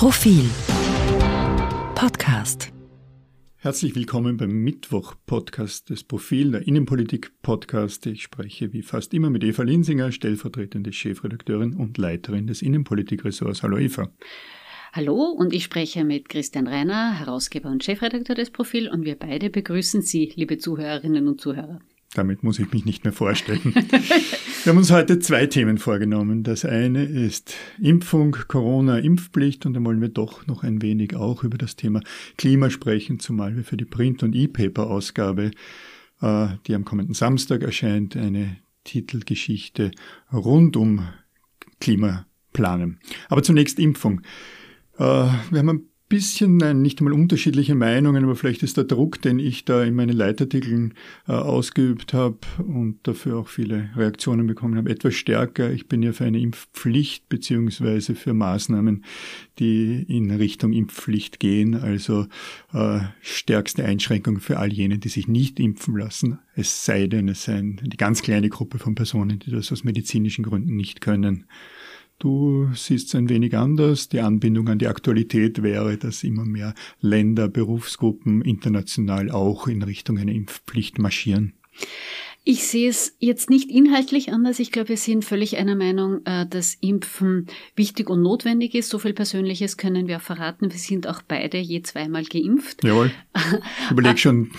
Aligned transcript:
Profil 0.00 0.48
Podcast. 1.94 2.72
Herzlich 3.56 3.94
willkommen 3.94 4.38
beim 4.38 4.48
Mittwoch-Podcast 4.48 5.90
des 5.90 6.04
Profil, 6.04 6.52
der 6.52 6.66
Innenpolitik-Podcast. 6.66 8.06
Ich 8.06 8.22
spreche 8.22 8.72
wie 8.72 8.80
fast 8.80 9.12
immer 9.12 9.28
mit 9.28 9.44
Eva 9.44 9.62
Linsinger, 9.62 10.10
stellvertretende 10.10 10.94
Chefredakteurin 10.94 11.74
und 11.74 11.98
Leiterin 11.98 12.46
des 12.46 12.62
Innenpolitik-Ressorts. 12.62 13.62
Hallo 13.62 13.76
Eva. 13.76 14.10
Hallo 14.94 15.16
und 15.36 15.52
ich 15.52 15.64
spreche 15.64 16.02
mit 16.02 16.30
Christian 16.30 16.66
Reiner, 16.66 17.18
Herausgeber 17.18 17.68
und 17.68 17.84
Chefredakteur 17.84 18.36
des 18.36 18.48
Profil 18.48 18.88
und 18.88 19.04
wir 19.04 19.16
beide 19.16 19.50
begrüßen 19.50 20.00
Sie, 20.00 20.32
liebe 20.34 20.56
Zuhörerinnen 20.56 21.28
und 21.28 21.42
Zuhörer. 21.42 21.78
Damit 22.14 22.42
muss 22.42 22.58
ich 22.58 22.72
mich 22.72 22.86
nicht 22.86 23.04
mehr 23.04 23.12
vorstellen. 23.12 23.74
Wir 24.62 24.72
haben 24.72 24.78
uns 24.78 24.90
heute 24.90 25.18
zwei 25.20 25.46
Themen 25.46 25.78
vorgenommen. 25.78 26.42
Das 26.42 26.66
eine 26.66 27.04
ist 27.04 27.54
Impfung, 27.80 28.36
Corona, 28.46 28.98
Impfpflicht 28.98 29.64
und 29.64 29.72
dann 29.72 29.86
wollen 29.86 30.02
wir 30.02 30.10
doch 30.10 30.46
noch 30.46 30.62
ein 30.62 30.82
wenig 30.82 31.16
auch 31.16 31.44
über 31.44 31.56
das 31.56 31.76
Thema 31.76 32.02
Klima 32.36 32.68
sprechen, 32.68 33.18
zumal 33.20 33.56
wir 33.56 33.64
für 33.64 33.78
die 33.78 33.86
Print- 33.86 34.22
und 34.22 34.36
E-Paper-Ausgabe, 34.36 35.52
äh, 36.20 36.48
die 36.66 36.74
am 36.74 36.84
kommenden 36.84 37.14
Samstag 37.14 37.62
erscheint, 37.62 38.18
eine 38.18 38.58
Titelgeschichte 38.84 39.92
rund 40.30 40.76
um 40.76 41.08
Klima 41.80 42.26
planen. 42.52 43.00
Aber 43.30 43.42
zunächst 43.42 43.78
Impfung. 43.78 44.20
Äh, 44.98 45.04
wir 45.04 45.58
haben 45.58 45.70
ein 45.70 45.89
bisschen, 46.10 46.58
nein, 46.58 46.82
nicht 46.82 47.00
einmal 47.00 47.14
unterschiedliche 47.14 47.74
Meinungen, 47.74 48.24
aber 48.24 48.36
vielleicht 48.36 48.62
ist 48.62 48.76
der 48.76 48.84
Druck, 48.84 49.22
den 49.22 49.38
ich 49.38 49.64
da 49.64 49.82
in 49.82 49.94
meinen 49.94 50.16
Leitartikeln 50.16 50.94
äh, 51.26 51.32
ausgeübt 51.32 52.12
habe 52.12 52.38
und 52.58 52.98
dafür 53.04 53.38
auch 53.38 53.48
viele 53.48 53.90
Reaktionen 53.96 54.46
bekommen 54.46 54.76
habe, 54.76 54.90
etwas 54.90 55.14
stärker. 55.14 55.70
Ich 55.72 55.88
bin 55.88 56.02
ja 56.02 56.12
für 56.12 56.24
eine 56.24 56.40
Impfpflicht 56.40 57.28
beziehungsweise 57.28 58.16
für 58.16 58.34
Maßnahmen, 58.34 59.04
die 59.60 60.04
in 60.08 60.30
Richtung 60.32 60.72
Impfpflicht 60.72 61.38
gehen, 61.38 61.76
also 61.76 62.26
äh, 62.74 63.00
stärkste 63.22 63.84
Einschränkung 63.84 64.40
für 64.40 64.58
all 64.58 64.72
jene, 64.72 64.98
die 64.98 65.08
sich 65.08 65.28
nicht 65.28 65.60
impfen 65.60 65.96
lassen, 65.96 66.40
es 66.56 66.84
sei 66.84 67.06
denn, 67.06 67.28
es 67.28 67.44
sei 67.44 67.62
die 67.62 67.96
ganz 67.96 68.20
kleine 68.20 68.48
Gruppe 68.48 68.78
von 68.78 68.96
Personen, 68.96 69.38
die 69.38 69.50
das 69.50 69.70
aus 69.70 69.84
medizinischen 69.84 70.44
Gründen 70.44 70.74
nicht 70.74 71.00
können. 71.00 71.46
Du 72.20 72.68
siehst 72.74 73.08
es 73.08 73.14
ein 73.14 73.30
wenig 73.30 73.56
anders. 73.56 74.10
Die 74.10 74.20
Anbindung 74.20 74.68
an 74.68 74.78
die 74.78 74.88
Aktualität 74.88 75.62
wäre, 75.62 75.96
dass 75.96 76.22
immer 76.22 76.44
mehr 76.44 76.74
Länder, 77.00 77.48
Berufsgruppen 77.48 78.42
international 78.42 79.30
auch 79.30 79.66
in 79.66 79.82
Richtung 79.82 80.18
einer 80.18 80.32
Impfpflicht 80.32 80.98
marschieren. 80.98 81.54
Ich 82.44 82.66
sehe 82.66 82.90
es 82.90 83.16
jetzt 83.20 83.48
nicht 83.48 83.70
inhaltlich 83.70 84.32
anders. 84.32 84.58
Ich 84.58 84.70
glaube, 84.70 84.90
wir 84.90 84.96
sind 84.98 85.24
völlig 85.24 85.56
einer 85.56 85.76
Meinung, 85.76 86.20
äh, 86.26 86.46
dass 86.46 86.74
Impfen 86.74 87.46
wichtig 87.74 88.10
und 88.10 88.20
notwendig 88.20 88.74
ist. 88.74 88.90
So 88.90 88.98
viel 88.98 89.14
Persönliches 89.14 89.78
können 89.78 90.06
wir 90.06 90.20
verraten. 90.20 90.70
Wir 90.70 90.78
sind 90.78 91.06
auch 91.06 91.22
beide 91.22 91.56
je 91.56 91.80
zweimal 91.80 92.24
geimpft. 92.24 92.84
Jawohl. 92.84 93.12
Ich 93.84 93.90
überlege 93.90 94.18
schon, 94.18 94.50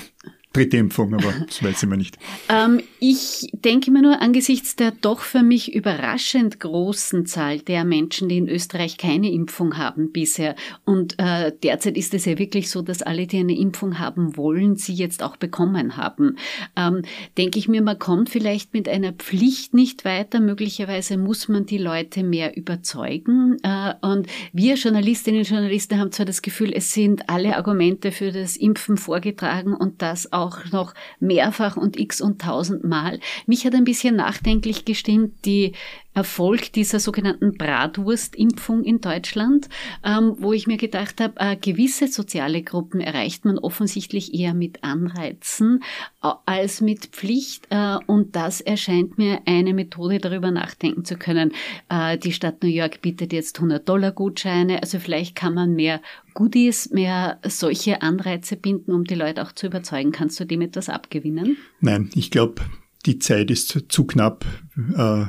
dritte 0.53 0.77
Impfung, 0.77 1.13
aber 1.13 1.33
das 1.47 1.63
weiß 1.63 1.83
ich 1.83 1.89
mir 1.89 1.97
nicht. 1.97 2.17
Ähm, 2.49 2.81
ich 2.99 3.49
denke 3.53 3.91
mir 3.91 4.01
nur 4.01 4.21
angesichts 4.21 4.75
der 4.75 4.91
doch 4.91 5.21
für 5.21 5.43
mich 5.43 5.73
überraschend 5.73 6.59
großen 6.59 7.25
Zahl 7.25 7.59
der 7.59 7.85
Menschen, 7.85 8.29
die 8.29 8.37
in 8.37 8.49
Österreich 8.49 8.97
keine 8.97 9.31
Impfung 9.31 9.77
haben 9.77 10.11
bisher. 10.11 10.55
Und 10.85 11.17
äh, 11.19 11.51
derzeit 11.63 11.97
ist 11.97 12.13
es 12.13 12.25
ja 12.25 12.37
wirklich 12.37 12.69
so, 12.69 12.81
dass 12.81 13.01
alle, 13.01 13.27
die 13.27 13.39
eine 13.39 13.57
Impfung 13.57 13.99
haben 13.99 14.37
wollen, 14.37 14.75
sie 14.75 14.93
jetzt 14.93 15.23
auch 15.23 15.37
bekommen 15.37 15.97
haben. 15.97 16.37
Ähm, 16.75 17.03
denke 17.37 17.59
ich 17.59 17.67
mir, 17.67 17.81
man 17.81 17.99
kommt 17.99 18.29
vielleicht 18.29 18.73
mit 18.73 18.89
einer 18.89 19.13
Pflicht 19.13 19.73
nicht 19.73 20.05
weiter. 20.05 20.39
Möglicherweise 20.39 21.17
muss 21.17 21.47
man 21.47 21.65
die 21.65 21.77
Leute 21.77 22.23
mehr 22.23 22.57
überzeugen. 22.57 23.57
Äh, 23.63 23.93
und 24.01 24.27
wir 24.53 24.75
Journalistinnen 24.75 25.41
und 25.41 25.49
Journalisten 25.49 25.99
haben 25.99 26.11
zwar 26.11 26.25
das 26.25 26.41
Gefühl, 26.41 26.73
es 26.73 26.93
sind 26.93 27.29
alle 27.29 27.55
Argumente 27.55 28.11
für 28.11 28.31
das 28.31 28.57
Impfen 28.57 28.97
vorgetragen 28.97 29.73
und 29.73 30.01
das 30.01 30.31
auch 30.33 30.40
auch 30.41 30.65
noch 30.71 30.93
mehrfach 31.19 31.77
und 31.77 31.99
x 31.99 32.21
und 32.21 32.41
tausendmal. 32.41 33.19
Mich 33.45 33.65
hat 33.65 33.75
ein 33.75 33.83
bisschen 33.83 34.15
nachdenklich 34.15 34.85
gestimmt 34.85 35.45
die 35.45 35.73
Erfolg 36.13 36.73
dieser 36.73 36.99
sogenannten 36.99 37.57
Bratwurstimpfung 37.57 38.83
in 38.83 38.99
Deutschland, 38.99 39.69
ähm, 40.03 40.35
wo 40.39 40.51
ich 40.51 40.67
mir 40.67 40.77
gedacht 40.77 41.21
habe, 41.21 41.33
äh, 41.37 41.55
gewisse 41.55 42.07
soziale 42.07 42.63
Gruppen 42.63 42.99
erreicht 42.99 43.45
man 43.45 43.57
offensichtlich 43.57 44.33
eher 44.33 44.53
mit 44.53 44.83
Anreizen 44.83 45.83
äh, 46.21 46.29
als 46.45 46.81
mit 46.81 47.07
Pflicht. 47.07 47.67
Äh, 47.69 47.97
und 48.07 48.35
das 48.35 48.59
erscheint 48.59 49.17
mir 49.17 49.39
eine 49.45 49.73
Methode, 49.73 50.19
darüber 50.19 50.51
nachdenken 50.51 51.05
zu 51.05 51.15
können. 51.15 51.53
Äh, 51.89 52.17
die 52.17 52.33
Stadt 52.33 52.61
New 52.61 52.69
York 52.69 53.01
bietet 53.01 53.31
jetzt 53.31 53.57
100 53.57 53.87
Dollar 53.87 54.11
Gutscheine, 54.11 54.81
also 54.81 54.99
vielleicht 54.99 55.35
kann 55.35 55.53
man 55.53 55.75
mehr 55.75 56.01
Goodies, 56.33 56.91
mehr 56.91 57.39
solche 57.45 58.01
Anreize 58.01 58.55
binden, 58.55 58.93
um 58.93 59.05
die 59.05 59.15
Leute 59.15 59.43
auch 59.43 59.51
zu 59.51 59.67
überzeugen. 59.67 60.11
Kannst 60.11 60.39
du 60.39 60.45
dem 60.45 60.61
etwas 60.61 60.89
abgewinnen? 60.89 61.57
Nein, 61.79 62.09
ich 62.15 62.31
glaube, 62.31 62.61
die 63.01 63.19
Zeit 63.19 63.51
ist 63.51 63.85
zu 63.89 64.05
knapp. 64.05 64.45
Äh, 64.95 65.25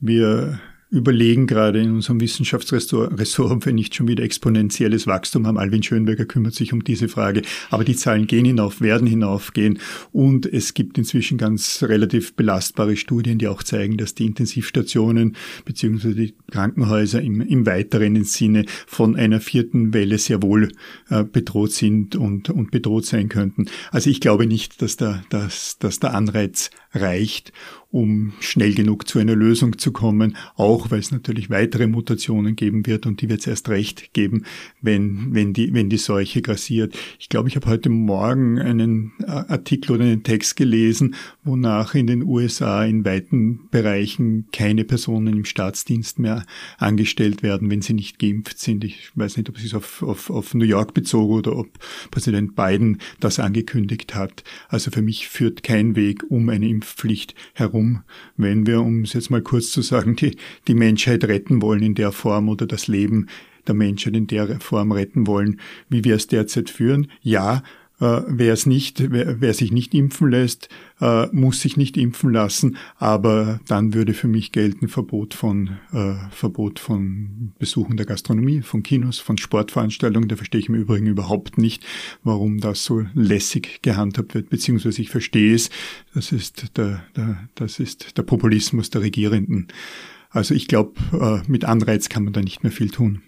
wir 0.00 0.60
überlegen 0.90 1.46
gerade 1.46 1.80
in 1.80 1.92
unserem 1.92 2.20
Wissenschaftsressort, 2.20 3.12
ob 3.38 3.66
wir 3.66 3.72
nicht 3.72 3.94
schon 3.94 4.08
wieder 4.08 4.24
exponentielles 4.24 5.06
Wachstum 5.06 5.46
haben. 5.46 5.56
Alvin 5.56 5.82
Schönberger 5.82 6.24
kümmert 6.24 6.54
sich 6.54 6.72
um 6.72 6.82
diese 6.82 7.08
Frage. 7.08 7.42
Aber 7.70 7.84
die 7.84 7.94
Zahlen 7.94 8.26
gehen 8.26 8.44
hinauf, 8.44 8.80
werden 8.80 9.06
hinaufgehen. 9.06 9.78
Und 10.12 10.46
es 10.46 10.74
gibt 10.74 10.98
inzwischen 10.98 11.38
ganz 11.38 11.82
relativ 11.82 12.34
belastbare 12.34 12.96
Studien, 12.96 13.38
die 13.38 13.46
auch 13.46 13.62
zeigen, 13.62 13.96
dass 13.98 14.14
die 14.14 14.26
Intensivstationen 14.26 15.36
bzw. 15.64 16.14
die 16.14 16.34
Krankenhäuser 16.50 17.22
im, 17.22 17.40
im 17.40 17.66
weiteren 17.66 18.24
Sinne 18.24 18.64
von 18.86 19.14
einer 19.14 19.40
vierten 19.40 19.94
Welle 19.94 20.18
sehr 20.18 20.42
wohl 20.42 20.72
äh, 21.08 21.22
bedroht 21.22 21.72
sind 21.72 22.16
und, 22.16 22.50
und 22.50 22.72
bedroht 22.72 23.06
sein 23.06 23.28
könnten. 23.28 23.66
Also 23.92 24.10
ich 24.10 24.20
glaube 24.20 24.46
nicht, 24.46 24.82
dass 24.82 24.96
der, 24.96 25.22
dass, 25.30 25.78
dass 25.78 26.00
der 26.00 26.14
Anreiz 26.14 26.70
reicht 26.92 27.52
um 27.92 28.32
schnell 28.38 28.74
genug 28.74 29.08
zu 29.08 29.18
einer 29.18 29.34
Lösung 29.34 29.78
zu 29.78 29.90
kommen, 29.90 30.36
auch 30.54 30.90
weil 30.90 31.00
es 31.00 31.10
natürlich 31.10 31.50
weitere 31.50 31.88
Mutationen 31.88 32.54
geben 32.54 32.86
wird 32.86 33.04
und 33.04 33.20
die 33.20 33.28
wird 33.28 33.40
es 33.40 33.48
erst 33.48 33.68
recht 33.68 34.12
geben, 34.12 34.44
wenn, 34.80 35.34
wenn, 35.34 35.52
die, 35.52 35.74
wenn 35.74 35.90
die 35.90 35.98
Seuche 35.98 36.40
grassiert. 36.40 36.96
Ich 37.18 37.28
glaube, 37.28 37.48
ich 37.48 37.56
habe 37.56 37.66
heute 37.66 37.90
Morgen 37.90 38.60
einen 38.60 39.12
äh, 39.20 39.26
Artikel 39.26 39.92
oder 39.92 40.04
einen 40.04 40.22
Text 40.22 40.54
gelesen, 40.54 41.16
wonach 41.42 41.96
in 41.96 42.06
den 42.06 42.22
USA 42.22 42.84
in 42.84 43.04
weiten 43.04 43.68
Bereichen 43.70 44.46
keine 44.52 44.84
Personen 44.84 45.36
im 45.36 45.44
Staatsdienst 45.44 46.20
mehr 46.20 46.44
angestellt 46.78 47.42
werden, 47.42 47.70
wenn 47.70 47.82
sie 47.82 47.94
nicht 47.94 48.20
geimpft 48.20 48.60
sind. 48.60 48.84
Ich 48.84 49.10
weiß 49.16 49.36
nicht, 49.36 49.48
ob 49.48 49.56
es 49.56 49.62
sich 49.62 49.74
auf, 49.74 50.02
auf, 50.04 50.30
auf 50.30 50.54
New 50.54 50.64
York 50.64 50.94
bezog 50.94 51.30
oder 51.30 51.56
ob 51.56 51.68
Präsident 52.12 52.54
Biden 52.54 52.98
das 53.18 53.40
angekündigt 53.40 54.14
hat. 54.14 54.44
Also 54.68 54.92
für 54.92 55.02
mich 55.02 55.28
führt 55.28 55.64
kein 55.64 55.96
Weg 55.96 56.24
um 56.28 56.48
eine 56.50 56.68
Impfpflicht 56.68 57.34
herum 57.54 57.79
warum, 57.80 58.02
wenn 58.36 58.66
wir, 58.66 58.80
um 58.80 59.02
es 59.02 59.14
jetzt 59.14 59.30
mal 59.30 59.42
kurz 59.42 59.70
zu 59.70 59.82
sagen, 59.82 60.16
die, 60.16 60.36
die 60.68 60.74
Menschheit 60.74 61.24
retten 61.24 61.62
wollen 61.62 61.82
in 61.82 61.94
der 61.94 62.12
Form 62.12 62.48
oder 62.48 62.66
das 62.66 62.88
Leben 62.88 63.26
der 63.66 63.74
Menschheit 63.74 64.16
in 64.16 64.26
der 64.26 64.60
Form 64.60 64.92
retten 64.92 65.26
wollen, 65.26 65.60
wie 65.88 66.04
wir 66.04 66.16
es 66.16 66.26
derzeit 66.26 66.70
führen. 66.70 67.08
Ja, 67.22 67.62
äh, 68.00 68.22
wer 68.26 68.52
es 68.52 68.66
nicht, 68.66 69.10
wer, 69.12 69.40
wer, 69.40 69.54
sich 69.54 69.72
nicht 69.72 69.94
impfen 69.94 70.30
lässt, 70.30 70.68
äh, 71.00 71.26
muss 71.28 71.60
sich 71.60 71.76
nicht 71.76 71.96
impfen 71.96 72.32
lassen, 72.32 72.76
aber 72.96 73.60
dann 73.68 73.94
würde 73.94 74.14
für 74.14 74.28
mich 74.28 74.52
gelten 74.52 74.88
Verbot 74.88 75.34
von 75.34 75.78
äh, 75.92 76.14
Verbot 76.30 76.78
von 76.78 77.52
Besuchen 77.58 77.96
der 77.96 78.06
Gastronomie, 78.06 78.62
von 78.62 78.82
Kinos, 78.82 79.18
von 79.18 79.38
Sportveranstaltungen. 79.38 80.28
Da 80.28 80.36
verstehe 80.36 80.60
ich 80.60 80.68
mir 80.68 80.78
übrigens 80.78 81.10
überhaupt 81.10 81.58
nicht, 81.58 81.84
warum 82.22 82.60
das 82.60 82.84
so 82.84 83.04
lässig 83.14 83.82
gehandhabt 83.82 84.34
wird, 84.34 84.50
beziehungsweise 84.50 85.02
ich 85.02 85.10
verstehe 85.10 85.54
es. 85.54 85.70
Das 86.14 86.32
ist 86.32 86.76
der, 86.76 87.04
der 87.16 87.48
das 87.54 87.78
ist 87.78 88.16
der 88.16 88.22
Populismus 88.22 88.90
der 88.90 89.02
Regierenden. 89.02 89.68
Also 90.30 90.54
ich 90.54 90.68
glaube, 90.68 90.92
äh, 91.12 91.50
mit 91.50 91.64
Anreiz 91.64 92.08
kann 92.08 92.24
man 92.24 92.32
da 92.32 92.40
nicht 92.40 92.62
mehr 92.62 92.72
viel 92.72 92.90
tun. 92.90 93.22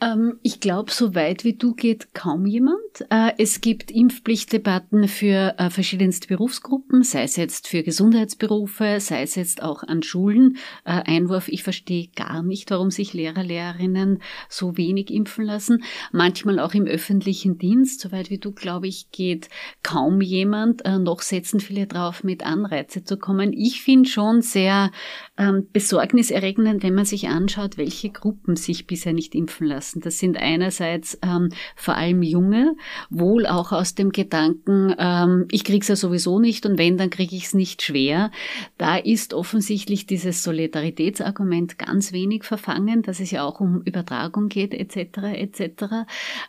Ähm, 0.00 0.38
ich 0.42 0.60
glaube, 0.60 0.90
so 0.90 1.14
weit 1.14 1.44
wie 1.44 1.54
du 1.54 1.74
geht 1.74 2.14
kaum 2.14 2.46
jemand. 2.46 2.80
Äh, 3.10 3.32
es 3.38 3.60
gibt 3.60 3.90
Impfpflichtdebatten 3.90 5.08
für 5.08 5.54
äh, 5.58 5.68
verschiedenste 5.68 6.28
Berufsgruppen, 6.28 7.02
sei 7.02 7.24
es 7.24 7.36
jetzt 7.36 7.68
für 7.68 7.82
Gesundheitsberufe, 7.82 8.96
sei 9.00 9.22
es 9.22 9.34
jetzt 9.34 9.62
auch 9.62 9.82
an 9.82 10.02
Schulen. 10.02 10.56
Äh, 10.84 11.02
Einwurf, 11.04 11.48
ich 11.48 11.62
verstehe 11.62 12.08
gar 12.16 12.42
nicht, 12.42 12.70
warum 12.70 12.90
sich 12.90 13.12
Lehrer, 13.12 13.42
Lehrerinnen 13.42 14.22
so 14.48 14.78
wenig 14.78 15.10
impfen 15.10 15.44
lassen. 15.44 15.84
Manchmal 16.12 16.60
auch 16.60 16.72
im 16.72 16.86
öffentlichen 16.86 17.58
Dienst, 17.58 18.00
so 18.00 18.10
weit 18.10 18.30
wie 18.30 18.38
du, 18.38 18.52
glaube 18.52 18.88
ich, 18.88 19.10
geht 19.10 19.50
kaum 19.82 20.20
jemand. 20.20 20.82
Noch 20.84 21.20
setzen 21.20 21.60
viele 21.60 21.86
drauf, 21.86 22.24
mit 22.24 22.44
Anreize 22.44 23.04
zu 23.04 23.18
kommen. 23.18 23.52
Ich 23.52 23.82
finde 23.82 24.08
schon 24.08 24.42
sehr 24.42 24.90
ähm, 25.36 25.66
besorgniserregend, 25.72 26.82
wenn 26.82 26.94
man 26.94 27.04
sich 27.04 27.28
anschaut, 27.28 27.76
welche 27.76 28.10
Gruppen 28.10 28.56
sich 28.56 28.86
bisher 28.86 29.12
nicht 29.12 29.34
impfen 29.34 29.66
lassen 29.66 29.89
lassen. 29.90 30.00
Das 30.00 30.18
sind 30.18 30.36
einerseits 30.36 31.18
ähm, 31.22 31.50
vor 31.76 31.96
allem 31.96 32.22
junge 32.22 32.76
wohl 33.10 33.46
auch 33.46 33.72
aus 33.72 33.94
dem 33.94 34.12
Gedanken, 34.12 34.94
ähm, 34.98 35.46
ich 35.50 35.64
krieg's 35.64 35.88
ja 35.88 35.96
sowieso 35.96 36.38
nicht 36.38 36.66
und 36.66 36.78
wenn, 36.78 36.96
dann 36.96 37.10
kriege 37.10 37.36
ich 37.36 37.44
es 37.44 37.54
nicht 37.54 37.82
schwer. 37.82 38.30
Da 38.78 38.96
ist 38.96 39.34
offensichtlich 39.34 40.06
dieses 40.06 40.42
Solidaritätsargument 40.42 41.78
ganz 41.78 42.12
wenig 42.12 42.44
verfangen, 42.44 43.02
dass 43.02 43.20
es 43.20 43.30
ja 43.30 43.44
auch 43.44 43.60
um 43.60 43.82
Übertragung 43.82 44.48
geht 44.48 44.74
etc. 44.74 45.18
etc. 45.34 45.60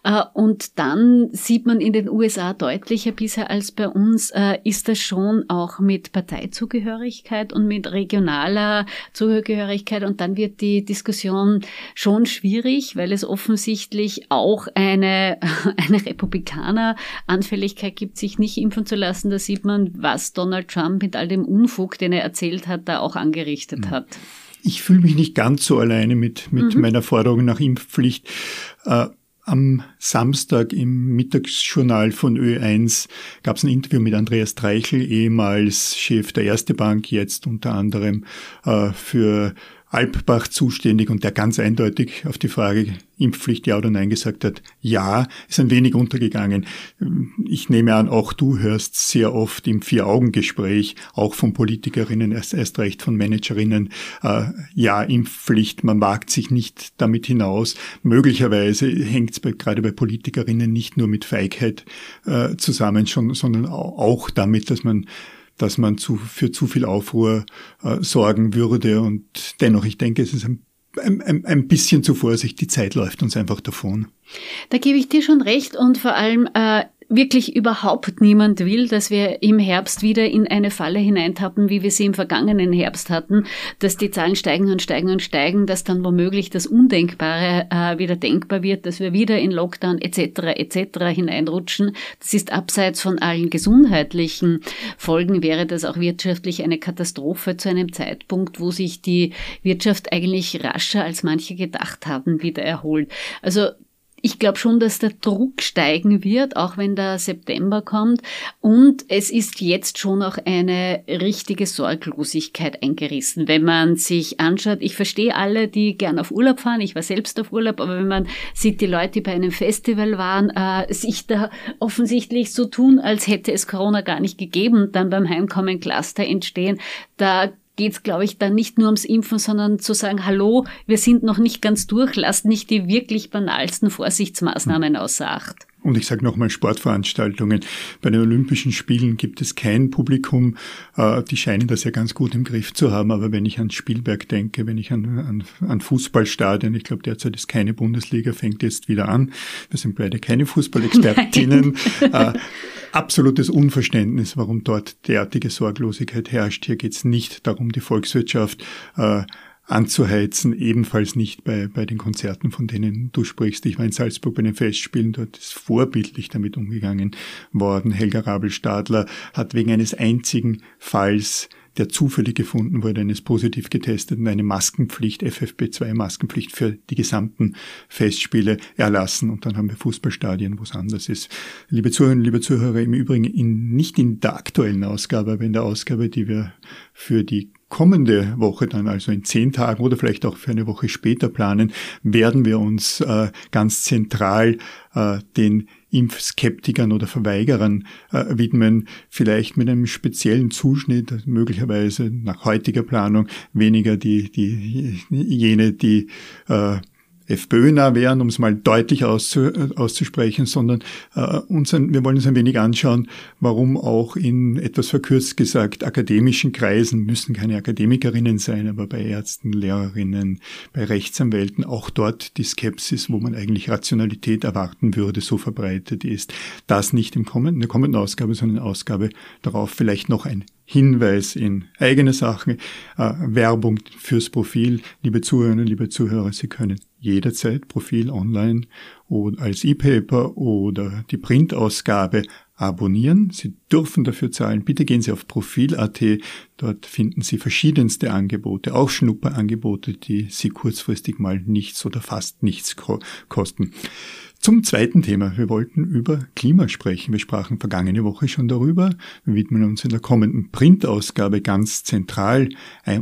Äh, 0.03 0.23
und 0.33 0.79
dann 0.79 1.29
sieht 1.31 1.65
man 1.65 1.81
in 1.81 1.93
den 1.93 2.09
USA 2.09 2.53
deutlicher 2.53 3.11
bisher 3.11 3.49
als 3.49 3.71
bei 3.71 3.87
uns, 3.87 4.31
äh, 4.31 4.59
ist 4.63 4.87
das 4.87 4.99
schon 4.99 5.45
auch 5.49 5.79
mit 5.79 6.11
Parteizugehörigkeit 6.11 7.53
und 7.53 7.67
mit 7.67 7.91
regionaler 7.91 8.85
Zugehörigkeit 9.13 10.03
und 10.03 10.21
dann 10.21 10.37
wird 10.37 10.61
die 10.61 10.85
Diskussion 10.85 11.61
schon 11.95 12.25
schwierig, 12.25 12.95
weil 12.95 13.11
es 13.11 13.23
offensichtlich 13.31 14.25
auch 14.29 14.67
eine, 14.75 15.39
eine 15.77 16.05
Republikaner-Anfälligkeit 16.05 17.95
gibt, 17.95 18.17
sich 18.17 18.37
nicht 18.37 18.57
impfen 18.57 18.85
zu 18.85 18.95
lassen. 18.95 19.31
Da 19.31 19.39
sieht 19.39 19.65
man, 19.65 19.91
was 19.95 20.33
Donald 20.33 20.67
Trump 20.67 21.01
mit 21.01 21.15
all 21.15 21.27
dem 21.27 21.45
Unfug, 21.45 21.97
den 21.97 22.11
er 22.11 22.21
erzählt 22.21 22.67
hat, 22.67 22.87
da 22.87 22.99
auch 22.99 23.15
angerichtet 23.15 23.89
hat. 23.89 24.05
Ich 24.63 24.83
fühle 24.83 24.99
mich 24.99 25.15
nicht 25.15 25.33
ganz 25.33 25.65
so 25.65 25.79
alleine 25.79 26.15
mit, 26.15 26.51
mit 26.51 26.75
mhm. 26.75 26.81
meiner 26.81 27.01
Forderung 27.01 27.45
nach 27.45 27.59
Impfpflicht. 27.59 28.29
Äh, 28.85 29.07
am 29.43 29.83
Samstag 29.97 30.71
im 30.71 31.15
Mittagsjournal 31.15 32.11
von 32.11 32.37
Ö1 32.37 33.07
gab 33.43 33.57
es 33.57 33.63
ein 33.63 33.69
Interview 33.69 33.99
mit 33.99 34.13
Andreas 34.13 34.53
Treichel, 34.53 35.01
ehemals 35.01 35.97
Chef 35.97 36.31
der 36.31 36.43
Erste 36.43 36.73
Bank, 36.73 37.11
jetzt 37.11 37.47
unter 37.47 37.73
anderem 37.73 38.25
äh, 38.65 38.91
für 38.93 39.55
Alpbach 39.91 40.47
zuständig 40.47 41.09
und 41.09 41.25
der 41.25 41.31
ganz 41.31 41.59
eindeutig 41.59 42.25
auf 42.25 42.37
die 42.37 42.47
Frage 42.47 42.93
Impfpflicht 43.17 43.67
ja 43.67 43.77
oder 43.77 43.89
nein 43.89 44.09
gesagt 44.09 44.45
hat, 44.45 44.63
ja, 44.81 45.27
ist 45.47 45.59
ein 45.59 45.69
wenig 45.69 45.95
untergegangen. 45.95 46.65
Ich 47.45 47.69
nehme 47.69 47.93
an, 47.93 48.07
auch 48.07 48.31
du 48.31 48.57
hörst 48.57 48.95
sehr 48.95 49.33
oft 49.33 49.67
im 49.67 49.81
Vier-Augen-Gespräch, 49.81 50.95
auch 51.13 51.33
von 51.33 51.53
Politikerinnen, 51.53 52.31
erst, 52.31 52.53
erst 52.53 52.79
recht 52.79 53.01
von 53.01 53.17
Managerinnen, 53.17 53.89
äh, 54.23 54.45
ja, 54.73 55.03
Impfpflicht, 55.03 55.83
man 55.83 55.99
wagt 55.99 56.29
sich 56.29 56.51
nicht 56.51 56.93
damit 56.97 57.27
hinaus. 57.27 57.75
Möglicherweise 58.01 58.87
hängt 58.87 59.31
es 59.31 59.57
gerade 59.57 59.81
bei 59.81 59.91
Politikerinnen 59.91 60.71
nicht 60.71 60.95
nur 60.95 61.09
mit 61.09 61.25
Feigheit 61.25 61.85
äh, 62.25 62.55
zusammen, 62.55 63.07
schon, 63.07 63.33
sondern 63.33 63.65
auch 63.65 64.29
damit, 64.29 64.69
dass 64.69 64.85
man 64.85 65.05
dass 65.61 65.77
man 65.77 65.97
zu, 65.97 66.15
für 66.15 66.51
zu 66.51 66.67
viel 66.67 66.85
Aufruhr 66.85 67.45
äh, 67.83 67.97
sorgen 68.01 68.53
würde. 68.53 69.01
Und 69.01 69.61
dennoch, 69.61 69.85
ich 69.85 69.97
denke, 69.97 70.21
es 70.21 70.33
ist 70.33 70.45
ein 70.45 70.65
ein, 70.99 71.45
ein, 71.45 71.67
bisschen 71.69 72.03
zu 72.03 72.15
Vorsicht, 72.15 72.59
die 72.59 72.67
Zeit 72.67 72.95
läuft 72.95 73.23
uns 73.23 73.37
einfach 73.37 73.61
davon. 73.61 74.07
Da 74.71 74.77
gebe 74.77 74.97
ich 74.97 75.07
dir 75.07 75.21
schon 75.21 75.41
recht 75.41 75.75
und 75.77 75.97
vor 75.97 76.15
allem 76.15 76.49
äh, 76.53 76.83
wirklich 77.09 77.55
überhaupt 77.55 78.21
niemand 78.21 78.59
will, 78.59 78.87
dass 78.87 79.09
wir 79.09 79.43
im 79.43 79.59
Herbst 79.59 80.01
wieder 80.01 80.29
in 80.29 80.47
eine 80.47 80.71
Falle 80.71 80.99
hineintappen, 80.99 81.69
wie 81.69 81.83
wir 81.83 81.91
sie 81.91 82.05
im 82.05 82.13
vergangenen 82.13 82.71
Herbst 82.71 83.09
hatten, 83.09 83.45
dass 83.79 83.97
die 83.97 84.11
Zahlen 84.11 84.35
steigen 84.35 84.71
und 84.71 84.81
steigen 84.81 85.09
und 85.09 85.21
steigen, 85.21 85.65
dass 85.65 85.83
dann 85.83 86.03
womöglich 86.03 86.49
das 86.49 86.67
Undenkbare 86.67 87.67
äh, 87.69 87.97
wieder 87.97 88.15
denkbar 88.15 88.63
wird, 88.63 88.85
dass 88.85 88.99
wir 88.99 89.13
wieder 89.13 89.37
in 89.39 89.51
Lockdown 89.51 89.99
etc. 89.99 90.57
etc. 90.57 91.05
hineinrutschen. 91.13 91.95
Das 92.19 92.33
ist 92.33 92.53
abseits 92.53 93.01
von 93.01 93.19
allen 93.19 93.49
gesundheitlichen 93.49 94.61
Folgen, 94.97 95.43
wäre 95.43 95.65
das 95.65 95.85
auch 95.85 95.97
wirtschaftlich 95.97 96.63
eine 96.63 96.77
Katastrophe 96.77 97.57
zu 97.57 97.69
einem 97.69 97.91
Zeitpunkt, 97.91 98.59
wo 98.59 98.71
sich 98.71 99.01
die 99.01 99.33
Wirtschaft 99.63 100.13
eigentlich 100.13 100.63
rascher 100.63 101.03
als 101.03 101.23
manche 101.23 101.55
gedacht 101.55 102.07
haben 102.07 102.41
wieder 102.41 102.63
erholt. 102.63 103.11
Also 103.41 103.69
ich 104.21 104.39
glaube 104.39 104.57
schon, 104.57 104.79
dass 104.79 104.99
der 104.99 105.11
Druck 105.21 105.61
steigen 105.61 106.23
wird, 106.23 106.55
auch 106.55 106.77
wenn 106.77 106.95
der 106.95 107.19
September 107.19 107.81
kommt. 107.81 108.21
Und 108.59 109.05
es 109.07 109.31
ist 109.31 109.61
jetzt 109.61 109.97
schon 109.97 110.21
auch 110.21 110.37
eine 110.45 111.03
richtige 111.07 111.65
Sorglosigkeit 111.65 112.81
eingerissen. 112.83 113.47
Wenn 113.47 113.63
man 113.63 113.95
sich 113.95 114.39
anschaut, 114.39 114.79
ich 114.81 114.95
verstehe 114.95 115.35
alle, 115.35 115.67
die 115.67 115.97
gern 115.97 116.19
auf 116.19 116.31
Urlaub 116.31 116.59
fahren. 116.59 116.81
Ich 116.81 116.95
war 116.95 117.03
selbst 117.03 117.39
auf 117.39 117.51
Urlaub, 117.51 117.81
aber 117.81 117.97
wenn 117.97 118.07
man 118.07 118.27
sieht, 118.53 118.81
die 118.81 118.87
Leute, 118.87 119.13
die 119.13 119.21
bei 119.21 119.33
einem 119.33 119.51
Festival 119.51 120.17
waren, 120.17 120.49
äh, 120.49 120.93
sich 120.93 121.27
da 121.27 121.49
offensichtlich 121.79 122.53
so 122.53 122.65
tun, 122.65 122.99
als 122.99 123.27
hätte 123.27 123.51
es 123.51 123.67
Corona 123.67 124.01
gar 124.01 124.19
nicht 124.19 124.37
gegeben, 124.37 124.89
dann 124.91 125.09
beim 125.09 125.27
Heimkommen 125.27 125.79
Cluster 125.79 126.25
entstehen, 126.25 126.79
da 127.17 127.51
geht 127.75 127.93
es, 127.93 128.03
glaube 128.03 128.23
ich, 128.25 128.37
dann 128.37 128.53
nicht 128.53 128.77
nur 128.77 128.87
ums 128.87 129.05
Impfen, 129.05 129.39
sondern 129.39 129.79
zu 129.79 129.93
sagen, 129.93 130.25
hallo, 130.25 130.65
wir 130.85 130.97
sind 130.97 131.23
noch 131.23 131.37
nicht 131.37 131.61
ganz 131.61 131.87
durch, 131.87 132.15
lasst 132.15 132.45
nicht 132.45 132.69
die 132.69 132.87
wirklich 132.87 133.29
banalsten 133.29 133.89
Vorsichtsmaßnahmen 133.89 134.95
außer 134.95 135.29
Acht. 135.29 135.67
Und 135.83 135.97
ich 135.97 136.05
sage 136.05 136.23
nochmal 136.23 136.51
Sportveranstaltungen. 136.51 137.61
Bei 138.01 138.11
den 138.11 138.21
Olympischen 138.21 138.71
Spielen 138.71 139.17
gibt 139.17 139.41
es 139.41 139.55
kein 139.55 139.89
Publikum. 139.89 140.57
Äh, 140.95 141.23
die 141.23 141.37
scheinen 141.37 141.67
das 141.67 141.83
ja 141.83 141.91
ganz 141.91 142.13
gut 142.13 142.35
im 142.35 142.43
Griff 142.43 142.73
zu 142.73 142.91
haben. 142.91 143.11
Aber 143.11 143.31
wenn 143.31 143.45
ich 143.45 143.59
an 143.59 143.71
Spielberg 143.71 144.29
denke, 144.29 144.67
wenn 144.67 144.77
ich 144.77 144.91
an, 144.91 145.17
an, 145.19 145.43
an 145.67 145.81
Fußballstadien, 145.81 146.75
ich 146.75 146.83
glaube 146.83 147.01
derzeit 147.01 147.35
ist 147.35 147.47
keine 147.47 147.73
Bundesliga, 147.73 148.31
fängt 148.33 148.61
jetzt 148.61 148.89
wieder 148.89 149.09
an. 149.09 149.31
Wir 149.71 149.79
sind 149.79 149.95
beide 149.95 150.19
keine 150.19 150.45
Fußballexpertinnen. 150.45 151.77
Äh, 152.01 152.33
absolutes 152.91 153.49
Unverständnis, 153.49 154.35
warum 154.35 154.63
dort 154.63 155.07
derartige 155.07 155.49
Sorglosigkeit 155.49 156.31
herrscht. 156.31 156.65
Hier 156.65 156.75
geht 156.75 156.93
es 156.93 157.05
nicht 157.05 157.47
darum, 157.47 157.71
die 157.71 157.79
Volkswirtschaft 157.79 158.63
äh, 158.97 159.23
anzuheizen, 159.63 160.53
ebenfalls 160.57 161.15
nicht 161.15 161.43
bei, 161.43 161.67
bei 161.67 161.85
den 161.85 161.97
Konzerten, 161.97 162.51
von 162.51 162.67
denen 162.67 163.11
du 163.11 163.23
sprichst. 163.23 163.65
Ich 163.65 163.77
war 163.77 163.85
in 163.85 163.91
Salzburg 163.91 164.35
bei 164.35 164.41
den 164.41 164.55
Festspielen, 164.55 165.13
dort 165.13 165.37
ist 165.37 165.53
vorbildlich 165.53 166.29
damit 166.29 166.57
umgegangen 166.57 167.15
worden. 167.51 167.91
Helga 167.91 168.21
Rabel-Stadler 168.21 169.05
hat 169.33 169.53
wegen 169.53 169.71
eines 169.71 169.93
einzigen 169.93 170.61
Falls 170.77 171.49
der 171.77 171.89
zufällig 171.89 172.35
gefunden 172.35 172.83
wurde, 172.83 173.01
eines 173.01 173.21
positiv 173.21 173.69
getesteten, 173.69 174.27
eine 174.27 174.43
Maskenpflicht, 174.43 175.23
FFP2-Maskenpflicht 175.23 176.51
für 176.51 176.73
die 176.89 176.95
gesamten 176.95 177.55
Festspiele 177.87 178.57
erlassen. 178.75 179.29
Und 179.29 179.45
dann 179.45 179.55
haben 179.55 179.69
wir 179.69 179.77
Fußballstadien, 179.77 180.59
wo 180.59 180.63
es 180.63 180.73
anders 180.73 181.07
ist. 181.07 181.29
Liebe 181.69 181.91
Zuhörerinnen, 181.91 182.25
liebe 182.25 182.41
Zuhörer, 182.41 182.81
im 182.81 182.93
Übrigen 182.93 183.23
in, 183.23 183.71
nicht 183.71 183.97
in 183.99 184.19
der 184.19 184.35
aktuellen 184.35 184.83
Ausgabe, 184.83 185.33
aber 185.33 185.43
in 185.45 185.53
der 185.53 185.63
Ausgabe, 185.63 186.09
die 186.09 186.27
wir 186.27 186.53
für 186.93 187.23
die 187.23 187.51
kommende 187.71 188.35
Woche 188.37 188.67
dann, 188.67 188.87
also 188.87 189.11
in 189.11 189.23
zehn 189.23 189.51
Tagen 189.53 189.81
oder 189.81 189.97
vielleicht 189.97 190.25
auch 190.25 190.37
für 190.37 190.51
eine 190.51 190.67
Woche 190.67 190.89
später 190.89 191.29
planen, 191.29 191.71
werden 192.03 192.45
wir 192.45 192.59
uns 192.59 192.99
äh, 192.99 193.31
ganz 193.49 193.83
zentral 193.83 194.57
äh, 194.93 195.19
den 195.37 195.67
Impfskeptikern 195.89 196.91
oder 196.91 197.07
Verweigerern 197.07 197.87
äh, 198.11 198.25
widmen, 198.29 198.87
vielleicht 199.09 199.57
mit 199.57 199.69
einem 199.69 199.87
speziellen 199.87 200.51
Zuschnitt, 200.51 201.25
möglicherweise 201.25 202.11
nach 202.11 202.45
heutiger 202.45 202.83
Planung 202.83 203.27
weniger 203.53 203.97
die, 203.97 204.31
die 204.31 205.01
jene, 205.09 205.71
die 205.71 206.09
äh, 206.49 206.77
FPÖ-nah 207.31 207.95
wären, 207.95 208.21
um 208.21 208.27
es 208.27 208.39
mal 208.39 208.55
deutlich 208.55 209.05
auszu, 209.05 209.51
auszusprechen, 209.75 210.45
sondern 210.45 210.83
äh, 211.15 211.37
uns 211.47 211.73
ein, 211.73 211.93
wir 211.93 212.03
wollen 212.03 212.17
uns 212.17 212.27
ein 212.27 212.35
wenig 212.35 212.59
anschauen, 212.59 213.07
warum 213.39 213.77
auch 213.77 214.15
in 214.15 214.57
etwas 214.57 214.89
verkürzt 214.89 215.37
gesagt 215.37 215.83
akademischen 215.83 216.51
Kreisen 216.51 217.05
müssen 217.05 217.33
keine 217.33 217.57
Akademikerinnen 217.57 218.37
sein, 218.37 218.67
aber 218.67 218.87
bei 218.87 219.01
Ärzten, 219.03 219.53
Lehrerinnen, 219.53 220.39
bei 220.73 220.83
Rechtsanwälten 220.83 221.63
auch 221.63 221.89
dort 221.89 222.37
die 222.37 222.43
Skepsis, 222.43 223.09
wo 223.09 223.19
man 223.19 223.35
eigentlich 223.35 223.69
Rationalität 223.69 224.43
erwarten 224.43 224.95
würde, 224.95 225.21
so 225.21 225.37
verbreitet 225.37 226.03
ist. 226.03 226.33
Das 226.67 226.93
nicht 226.93 227.15
im 227.15 227.25
kommenden, 227.25 227.55
in 227.55 227.61
der 227.61 227.69
kommenden 227.69 228.01
Ausgabe, 228.01 228.35
sondern 228.35 228.57
in 228.57 228.63
Ausgabe 228.63 229.09
darauf 229.41 229.71
vielleicht 229.71 230.09
noch 230.09 230.25
ein 230.25 230.45
Hinweis 230.65 231.35
in 231.35 231.65
eigene 231.79 232.13
Sachen, 232.13 232.57
äh, 232.97 233.13
Werbung 233.19 233.79
fürs 233.97 234.29
Profil. 234.29 234.81
Liebe 235.01 235.21
Zuhörerinnen, 235.21 235.67
liebe 235.67 235.89
Zuhörer, 235.89 236.31
Sie 236.31 236.47
können 236.47 236.79
jederzeit 236.99 237.67
Profil 237.67 238.09
online 238.11 238.61
oder 239.07 239.41
als 239.41 239.63
E-Paper 239.63 240.37
oder 240.37 241.03
die 241.09 241.17
Printausgabe 241.17 242.23
abonnieren. 242.55 243.31
Sie 243.31 243.55
dürfen 243.71 244.03
dafür 244.03 244.31
zahlen. 244.31 244.63
Bitte 244.63 244.85
gehen 244.85 245.01
Sie 245.01 245.11
auf 245.11 245.27
Profil.at. 245.27 245.99
Dort 246.57 246.85
finden 246.85 247.21
Sie 247.21 247.39
verschiedenste 247.39 248.11
Angebote, 248.11 248.75
auch 248.75 248.89
Schnupperangebote, 248.89 249.93
die 249.93 250.27
Sie 250.29 250.49
kurzfristig 250.49 251.17
mal 251.17 251.39
nichts 251.39 251.85
oder 251.85 252.01
fast 252.01 252.43
nichts 252.43 252.75
kosten. 253.27 253.71
Zum 254.41 254.63
zweiten 254.63 255.03
Thema. 255.03 255.37
Wir 255.37 255.49
wollten 255.49 255.83
über 255.83 256.25
Klima 256.35 256.67
sprechen. 256.67 257.11
Wir 257.11 257.19
sprachen 257.19 257.59
vergangene 257.59 258.03
Woche 258.03 258.27
schon 258.27 258.47
darüber. 258.47 258.89
Wir 259.23 259.35
widmen 259.35 259.63
uns 259.63 259.83
in 259.83 259.91
der 259.91 259.99
kommenden 259.99 260.49
Printausgabe 260.49 261.41
ganz 261.41 261.83
zentral 261.83 262.49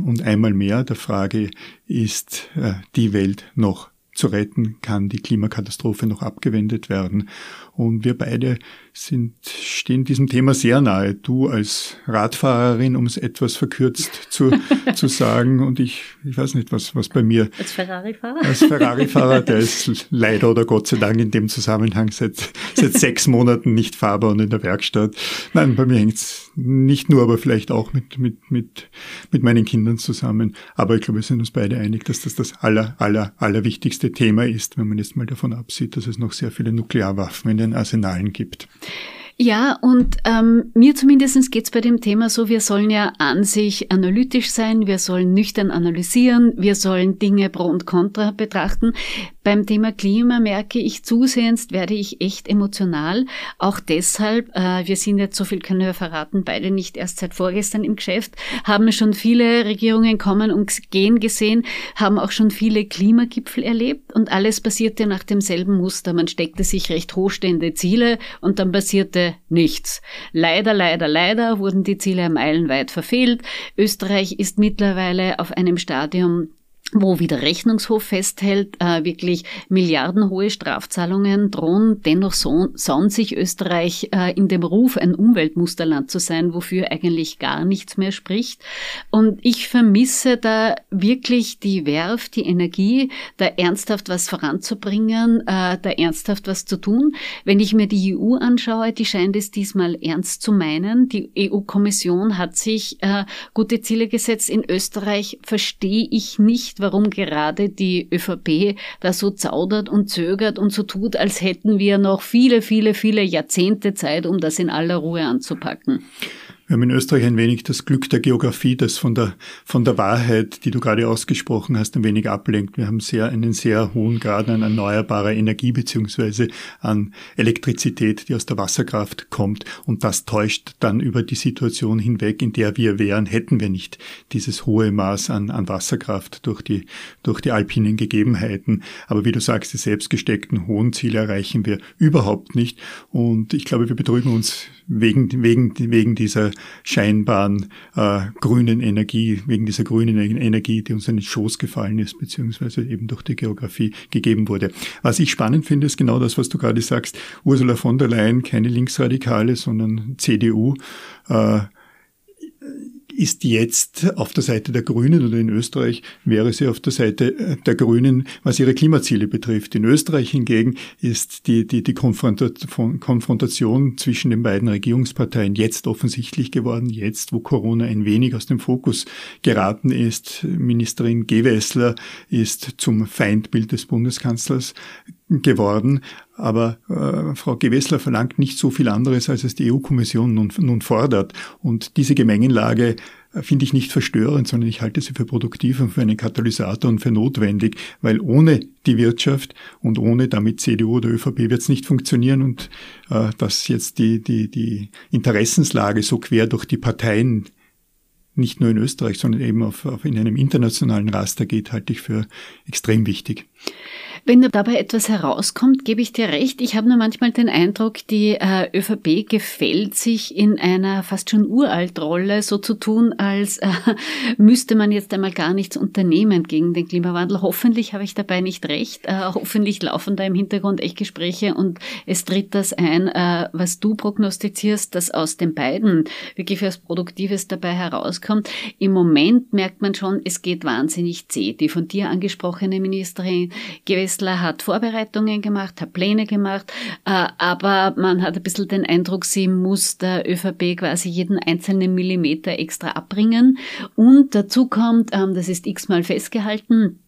und 0.04 0.20
einmal 0.20 0.52
mehr 0.52 0.84
der 0.84 0.96
Frage, 0.96 1.50
ist 1.86 2.50
äh, 2.56 2.74
die 2.94 3.14
Welt 3.14 3.50
noch 3.54 3.88
zu 4.12 4.26
retten, 4.26 4.76
kann 4.82 5.08
die 5.08 5.20
Klimakatastrophe 5.20 6.06
noch 6.06 6.20
abgewendet 6.20 6.90
werden. 6.90 7.30
Und 7.72 8.04
wir 8.04 8.18
beide 8.18 8.58
sind, 8.92 9.34
stehen 9.44 10.04
diesem 10.04 10.26
Thema 10.26 10.54
sehr 10.54 10.80
nahe. 10.80 11.14
Du 11.14 11.48
als 11.48 11.96
Radfahrerin, 12.06 12.96
um 12.96 13.06
es 13.06 13.16
etwas 13.16 13.56
verkürzt 13.56 14.10
zu, 14.30 14.50
zu 14.94 15.08
sagen, 15.08 15.60
und 15.60 15.80
ich, 15.80 16.02
ich 16.24 16.36
weiß 16.36 16.54
nicht, 16.54 16.72
was, 16.72 16.94
was 16.94 17.08
bei 17.08 17.22
mir. 17.22 17.50
Als 17.58 17.72
Ferrari-Fahrer? 17.72 18.44
Als 18.44 18.64
Ferrari-Fahrer, 18.64 19.40
der 19.42 19.58
ist 19.58 20.06
leider 20.10 20.50
oder 20.50 20.64
Gott 20.64 20.86
sei 20.86 20.96
Dank 20.96 21.18
in 21.20 21.30
dem 21.30 21.48
Zusammenhang 21.48 22.10
seit, 22.10 22.50
seit 22.74 22.94
sechs 22.94 23.26
Monaten 23.26 23.74
nicht 23.74 23.96
fahrbar 23.96 24.30
und 24.30 24.40
in 24.40 24.50
der 24.50 24.62
Werkstatt. 24.62 25.14
Nein, 25.54 25.76
bei 25.76 25.86
mir 25.86 25.98
hängt 25.98 26.14
es 26.14 26.50
nicht 26.56 27.08
nur, 27.08 27.22
aber 27.22 27.38
vielleicht 27.38 27.70
auch 27.70 27.92
mit, 27.92 28.18
mit, 28.18 28.50
mit, 28.50 28.90
mit 29.30 29.42
meinen 29.42 29.64
Kindern 29.64 29.98
zusammen. 29.98 30.56
Aber 30.74 30.96
ich 30.96 31.02
glaube, 31.02 31.18
wir 31.18 31.22
sind 31.22 31.40
uns 31.40 31.50
beide 31.50 31.78
einig, 31.78 32.04
dass 32.04 32.22
das 32.22 32.34
das 32.34 32.54
aller, 32.60 32.94
aller, 32.98 33.32
allerwichtigste 33.38 34.12
Thema 34.12 34.46
ist, 34.46 34.76
wenn 34.76 34.88
man 34.88 34.98
jetzt 34.98 35.16
mal 35.16 35.26
davon 35.26 35.52
absieht, 35.52 35.96
dass 35.96 36.06
es 36.06 36.18
noch 36.18 36.32
sehr 36.32 36.50
viele 36.50 36.72
Nuklearwaffen 36.72 37.50
in 37.50 37.56
den 37.56 37.74
Arsenalen 37.74 38.32
gibt. 38.32 38.68
Ja, 39.42 39.78
und 39.80 40.18
ähm, 40.26 40.70
mir 40.74 40.94
zumindest 40.94 41.50
geht's 41.50 41.70
bei 41.70 41.80
dem 41.80 42.02
Thema 42.02 42.28
so, 42.28 42.50
wir 42.50 42.60
sollen 42.60 42.90
ja 42.90 43.14
an 43.16 43.42
sich 43.42 43.90
analytisch 43.90 44.50
sein, 44.50 44.86
wir 44.86 44.98
sollen 44.98 45.32
nüchtern 45.32 45.70
analysieren, 45.70 46.52
wir 46.58 46.74
sollen 46.74 47.18
Dinge 47.18 47.48
pro 47.48 47.64
und 47.64 47.86
contra 47.86 48.32
betrachten. 48.32 48.92
Beim 49.42 49.64
Thema 49.64 49.90
Klima 49.90 50.38
merke 50.38 50.78
ich 50.78 51.02
zusehends, 51.02 51.70
werde 51.70 51.94
ich 51.94 52.20
echt 52.20 52.46
emotional. 52.46 53.24
Auch 53.56 53.80
deshalb, 53.80 54.54
äh, 54.54 54.86
wir 54.86 54.96
sind 54.96 55.18
jetzt, 55.18 55.36
so 55.36 55.46
viel 55.46 55.60
können 55.60 55.80
wir 55.80 55.94
verraten, 55.94 56.44
beide 56.44 56.70
nicht 56.70 56.98
erst 56.98 57.20
seit 57.20 57.32
vorgestern 57.32 57.82
im 57.82 57.96
Geschäft, 57.96 58.36
haben 58.64 58.92
schon 58.92 59.14
viele 59.14 59.64
Regierungen 59.64 60.18
kommen 60.18 60.50
und 60.50 60.90
gehen 60.90 61.20
gesehen, 61.20 61.64
haben 61.94 62.18
auch 62.18 62.32
schon 62.32 62.50
viele 62.50 62.84
Klimagipfel 62.84 63.64
erlebt 63.64 64.12
und 64.12 64.30
alles 64.30 64.60
passierte 64.60 65.06
nach 65.06 65.24
demselben 65.24 65.78
Muster. 65.78 66.12
Man 66.12 66.28
steckte 66.28 66.62
sich 66.62 66.90
recht 66.90 67.16
hochstehende 67.16 67.72
Ziele 67.72 68.18
und 68.42 68.58
dann 68.58 68.72
passierte 68.72 69.36
nichts. 69.48 70.02
Leider, 70.32 70.74
leider, 70.74 71.08
leider 71.08 71.58
wurden 71.58 71.82
die 71.82 71.96
Ziele 71.96 72.28
meilenweit 72.28 72.90
verfehlt. 72.90 73.40
Österreich 73.78 74.38
ist 74.38 74.58
mittlerweile 74.58 75.38
auf 75.38 75.52
einem 75.52 75.78
Stadium, 75.78 76.48
wo 76.92 77.20
wie 77.20 77.26
der 77.26 77.42
Rechnungshof 77.42 78.02
festhält, 78.02 78.76
äh, 78.80 79.04
wirklich 79.04 79.44
milliardenhohe 79.68 80.50
Strafzahlungen 80.50 81.50
drohen. 81.50 82.02
Dennoch 82.02 82.32
so, 82.32 82.68
sonnt 82.74 83.12
sich 83.12 83.36
Österreich 83.36 84.08
äh, 84.12 84.32
in 84.34 84.48
dem 84.48 84.62
Ruf, 84.62 84.96
ein 84.96 85.14
Umweltmusterland 85.14 86.10
zu 86.10 86.18
sein, 86.18 86.52
wofür 86.52 86.90
eigentlich 86.90 87.38
gar 87.38 87.64
nichts 87.64 87.96
mehr 87.96 88.12
spricht. 88.12 88.62
Und 89.10 89.38
ich 89.42 89.68
vermisse 89.68 90.36
da 90.36 90.74
wirklich 90.90 91.60
die 91.60 91.86
Werf, 91.86 92.28
die 92.28 92.44
Energie, 92.44 93.10
da 93.36 93.46
ernsthaft 93.46 94.08
was 94.08 94.28
voranzubringen, 94.28 95.40
äh, 95.46 95.78
da 95.80 95.90
ernsthaft 95.90 96.48
was 96.48 96.64
zu 96.64 96.76
tun. 96.76 97.12
Wenn 97.44 97.60
ich 97.60 97.72
mir 97.72 97.86
die 97.86 98.16
EU 98.16 98.34
anschaue, 98.34 98.92
die 98.92 99.04
scheint 99.04 99.36
es 99.36 99.50
diesmal 99.50 99.96
ernst 100.02 100.42
zu 100.42 100.52
meinen. 100.52 101.08
Die 101.08 101.30
EU-Kommission 101.38 102.38
hat 102.38 102.56
sich 102.56 102.98
gute 103.54 103.80
Ziele 103.80 104.08
gesetzt. 104.08 104.50
In 104.50 104.64
Österreich 104.68 105.38
verstehe 105.42 106.06
ich 106.10 106.38
nicht, 106.38 106.79
warum 106.80 107.10
gerade 107.10 107.68
die 107.68 108.08
ÖVP 108.12 108.76
da 109.00 109.12
so 109.12 109.30
zaudert 109.30 109.88
und 109.88 110.08
zögert 110.08 110.58
und 110.58 110.72
so 110.72 110.82
tut, 110.82 111.16
als 111.16 111.40
hätten 111.40 111.78
wir 111.78 111.98
noch 111.98 112.22
viele, 112.22 112.62
viele, 112.62 112.94
viele 112.94 113.22
Jahrzehnte 113.22 113.94
Zeit, 113.94 114.26
um 114.26 114.38
das 114.38 114.58
in 114.58 114.70
aller 114.70 114.96
Ruhe 114.96 115.22
anzupacken. 115.22 116.04
Wir 116.70 116.74
haben 116.74 116.84
in 116.84 116.92
Österreich 116.92 117.24
ein 117.24 117.36
wenig 117.36 117.64
das 117.64 117.84
Glück 117.84 118.08
der 118.10 118.20
Geografie, 118.20 118.76
das 118.76 118.96
von 118.96 119.16
der, 119.16 119.34
von 119.64 119.84
der 119.84 119.98
Wahrheit, 119.98 120.64
die 120.64 120.70
du 120.70 120.78
gerade 120.78 121.08
ausgesprochen 121.08 121.76
hast, 121.76 121.96
ein 121.96 122.04
wenig 122.04 122.30
ablenkt. 122.30 122.76
Wir 122.76 122.86
haben 122.86 123.00
sehr, 123.00 123.28
einen 123.28 123.52
sehr 123.52 123.92
hohen 123.92 124.20
Grad 124.20 124.48
an 124.48 124.62
erneuerbarer 124.62 125.32
Energie 125.32 125.72
beziehungsweise 125.72 126.46
an 126.78 127.12
Elektrizität, 127.36 128.28
die 128.28 128.36
aus 128.36 128.46
der 128.46 128.56
Wasserkraft 128.56 129.30
kommt. 129.30 129.64
Und 129.84 130.04
das 130.04 130.26
täuscht 130.26 130.76
dann 130.78 131.00
über 131.00 131.24
die 131.24 131.34
Situation 131.34 131.98
hinweg, 131.98 132.40
in 132.40 132.52
der 132.52 132.76
wir 132.76 133.00
wären, 133.00 133.26
hätten 133.26 133.58
wir 133.58 133.68
nicht 133.68 133.98
dieses 134.30 134.64
hohe 134.64 134.92
Maß 134.92 135.30
an, 135.30 135.50
an 135.50 135.68
Wasserkraft 135.68 136.46
durch 136.46 136.62
die, 136.62 136.86
durch 137.24 137.40
die 137.40 137.50
alpinen 137.50 137.96
Gegebenheiten. 137.96 138.84
Aber 139.08 139.24
wie 139.24 139.32
du 139.32 139.40
sagst, 139.40 139.72
die 139.72 139.78
selbstgesteckten 139.78 140.68
hohen 140.68 140.92
Ziele 140.92 141.18
erreichen 141.18 141.66
wir 141.66 141.80
überhaupt 141.98 142.54
nicht. 142.54 142.78
Und 143.10 143.54
ich 143.54 143.64
glaube, 143.64 143.88
wir 143.88 143.96
betrügen 143.96 144.32
uns 144.32 144.68
wegen, 144.86 145.42
wegen, 145.42 145.72
wegen 145.76 146.14
dieser 146.14 146.52
scheinbaren 146.82 147.70
äh, 147.96 148.22
grünen 148.40 148.80
Energie, 148.80 149.42
wegen 149.46 149.66
dieser 149.66 149.84
grünen 149.84 150.18
Energie, 150.18 150.82
die 150.82 150.92
uns 150.92 151.08
in 151.08 151.16
den 151.16 151.22
Schoß 151.22 151.58
gefallen 151.58 151.98
ist, 151.98 152.18
beziehungsweise 152.18 152.82
eben 152.82 153.06
durch 153.06 153.22
die 153.22 153.36
Geografie 153.36 153.94
gegeben 154.10 154.48
wurde. 154.48 154.70
Was 155.02 155.20
ich 155.20 155.30
spannend 155.30 155.66
finde, 155.66 155.86
ist 155.86 155.96
genau 155.96 156.18
das, 156.18 156.38
was 156.38 156.48
du 156.48 156.58
gerade 156.58 156.80
sagst. 156.80 157.18
Ursula 157.44 157.76
von 157.76 157.98
der 157.98 158.08
Leyen, 158.08 158.42
keine 158.42 158.68
Linksradikale, 158.68 159.56
sondern 159.56 160.14
CDU. 160.18 160.74
Äh, 161.28 161.60
ist 163.20 163.44
jetzt 163.44 164.16
auf 164.16 164.32
der 164.32 164.42
Seite 164.42 164.72
der 164.72 164.80
Grünen 164.80 165.26
oder 165.26 165.36
in 165.36 165.50
Österreich 165.50 166.00
wäre 166.24 166.54
sie 166.54 166.68
auf 166.68 166.80
der 166.80 166.92
Seite 166.92 167.36
äh, 167.36 167.56
der 167.66 167.74
Grünen, 167.74 168.26
was 168.42 168.58
ihre 168.58 168.72
Klimaziele 168.72 169.28
betrifft. 169.28 169.74
In 169.74 169.84
Österreich 169.84 170.30
hingegen 170.30 170.76
ist 171.02 171.46
die, 171.46 171.66
die, 171.66 171.82
die 171.82 171.92
Konfrontation 171.92 173.98
zwischen 173.98 174.30
den 174.30 174.42
beiden 174.42 174.68
Regierungsparteien 174.68 175.54
jetzt 175.54 175.86
offensichtlich 175.86 176.50
geworden, 176.50 176.88
jetzt 176.88 177.34
wo 177.34 177.40
Corona 177.40 177.84
ein 177.84 178.06
wenig 178.06 178.34
aus 178.34 178.46
dem 178.46 178.58
Fokus 178.58 179.04
geraten 179.42 179.90
ist. 179.90 180.42
Ministerin 180.44 181.26
Gewessler 181.26 181.96
ist 182.30 182.76
zum 182.78 183.06
Feindbild 183.06 183.72
des 183.72 183.84
Bundeskanzlers 183.84 184.72
geworden. 185.30 186.00
Aber 186.36 186.78
äh, 186.88 187.34
Frau 187.36 187.56
Gewessler 187.56 187.98
verlangt 187.98 188.38
nicht 188.38 188.58
so 188.58 188.70
viel 188.70 188.88
anderes, 188.88 189.28
als 189.28 189.44
es 189.44 189.54
die 189.54 189.70
EU-Kommission 189.70 190.34
nun, 190.34 190.52
nun 190.58 190.80
fordert. 190.80 191.32
Und 191.60 191.96
diese 191.96 192.14
Gemengenlage 192.14 192.96
äh, 193.32 193.42
finde 193.42 193.64
ich 193.64 193.72
nicht 193.72 193.92
verstörend, 193.92 194.48
sondern 194.48 194.68
ich 194.68 194.80
halte 194.80 195.00
sie 195.00 195.12
für 195.14 195.24
produktiv 195.24 195.80
und 195.80 195.90
für 195.90 196.00
einen 196.00 196.16
Katalysator 196.16 196.90
und 196.90 197.00
für 197.00 197.10
notwendig, 197.10 197.76
weil 198.00 198.20
ohne 198.20 198.60
die 198.86 198.96
Wirtschaft 198.96 199.54
und 199.80 199.98
ohne 199.98 200.28
damit 200.28 200.60
CDU 200.60 200.96
oder 200.96 201.10
ÖVP 201.10 201.38
wird 201.38 201.60
es 201.60 201.68
nicht 201.68 201.86
funktionieren 201.86 202.42
und 202.42 202.70
äh, 203.10 203.30
dass 203.38 203.68
jetzt 203.68 203.98
die, 203.98 204.22
die, 204.22 204.50
die 204.50 204.90
Interessenslage 205.10 206.02
so 206.02 206.18
quer 206.18 206.46
durch 206.46 206.64
die 206.64 206.78
Parteien 206.78 207.46
nicht 208.34 208.60
nur 208.60 208.70
in 208.70 208.78
Österreich, 208.78 209.18
sondern 209.18 209.42
eben 209.42 209.62
auf, 209.62 209.84
auf 209.84 210.04
in 210.04 210.18
einem 210.18 210.36
internationalen 210.36 211.08
Raster 211.08 211.46
geht, 211.46 211.72
halte 211.72 211.92
ich 211.92 212.00
für 212.00 212.26
extrem 212.66 213.06
wichtig. 213.06 213.46
Wenn 214.26 214.42
dabei 214.42 214.74
etwas 214.74 215.08
herauskommt, 215.08 215.84
gebe 215.84 216.02
ich 216.02 216.12
dir 216.12 216.28
recht. 216.28 216.60
Ich 216.60 216.76
habe 216.76 216.88
nur 216.88 216.98
manchmal 216.98 217.32
den 217.32 217.48
Eindruck, 217.48 218.06
die 218.08 218.36
äh, 218.38 218.68
ÖVP 218.76 219.28
gefällt 219.28 219.94
sich 219.94 220.36
in 220.36 220.58
einer 220.58 221.02
fast 221.02 221.30
schon 221.30 221.46
uralt 221.46 221.98
Rolle, 221.98 222.42
so 222.42 222.58
zu 222.58 222.74
tun, 222.74 223.14
als 223.14 223.58
äh, 223.58 223.68
müsste 224.36 224.74
man 224.74 224.92
jetzt 224.92 225.12
einmal 225.14 225.30
gar 225.30 225.54
nichts 225.54 225.76
unternehmen 225.76 226.44
gegen 226.44 226.74
den 226.74 226.86
Klimawandel. 226.86 227.40
Hoffentlich 227.40 227.94
habe 227.94 228.04
ich 228.04 228.14
dabei 228.14 228.40
nicht 228.40 228.68
recht. 228.68 229.06
Äh, 229.06 229.20
hoffentlich 229.34 229.82
laufen 229.82 230.16
da 230.16 230.24
im 230.24 230.34
Hintergrund 230.34 230.80
echt 230.82 230.96
Gespräche 230.96 231.54
und 231.54 231.78
es 232.06 232.24
tritt 232.24 232.54
das 232.54 232.72
ein, 232.72 233.08
äh, 233.08 233.48
was 233.52 233.80
du 233.80 233.94
prognostizierst, 233.94 234.94
dass 234.94 235.10
aus 235.10 235.38
den 235.38 235.54
beiden 235.54 236.04
wirklich 236.36 236.60
was 236.62 236.78
Produktives 236.78 237.48
dabei 237.48 237.72
herauskommt. 237.72 238.50
Im 238.78 238.92
Moment 238.92 239.52
merkt 239.52 239.80
man 239.80 239.94
schon, 239.94 240.20
es 240.24 240.42
geht 240.42 240.64
wahnsinnig 240.64 241.28
zäh. 241.28 241.54
Die 241.54 241.68
von 241.68 241.88
dir 241.88 242.10
angesprochene 242.10 242.80
Ministerin 242.80 243.52
gewesen 243.86 244.09
Kessler 244.10 244.40
hat 244.40 244.62
Vorbereitungen 244.62 245.40
gemacht, 245.40 245.80
hat 245.80 245.92
Pläne 245.92 246.26
gemacht, 246.26 246.72
äh, 247.04 247.28
aber 247.38 247.94
man 247.96 248.22
hat 248.22 248.36
ein 248.36 248.42
bisschen 248.42 248.66
den 248.66 248.84
Eindruck, 248.84 249.24
sie 249.24 249.46
muss 249.46 249.98
der 249.98 250.28
ÖVP 250.28 250.78
quasi 250.78 251.08
jeden 251.08 251.38
einzelnen 251.38 251.94
Millimeter 251.94 252.58
extra 252.58 252.88
abbringen. 252.90 253.58
Und 253.94 254.34
dazu 254.34 254.66
kommt, 254.66 255.10
ähm, 255.12 255.34
das 255.34 255.48
ist 255.48 255.64
x-mal 255.64 256.02
festgehalten, 256.02 256.98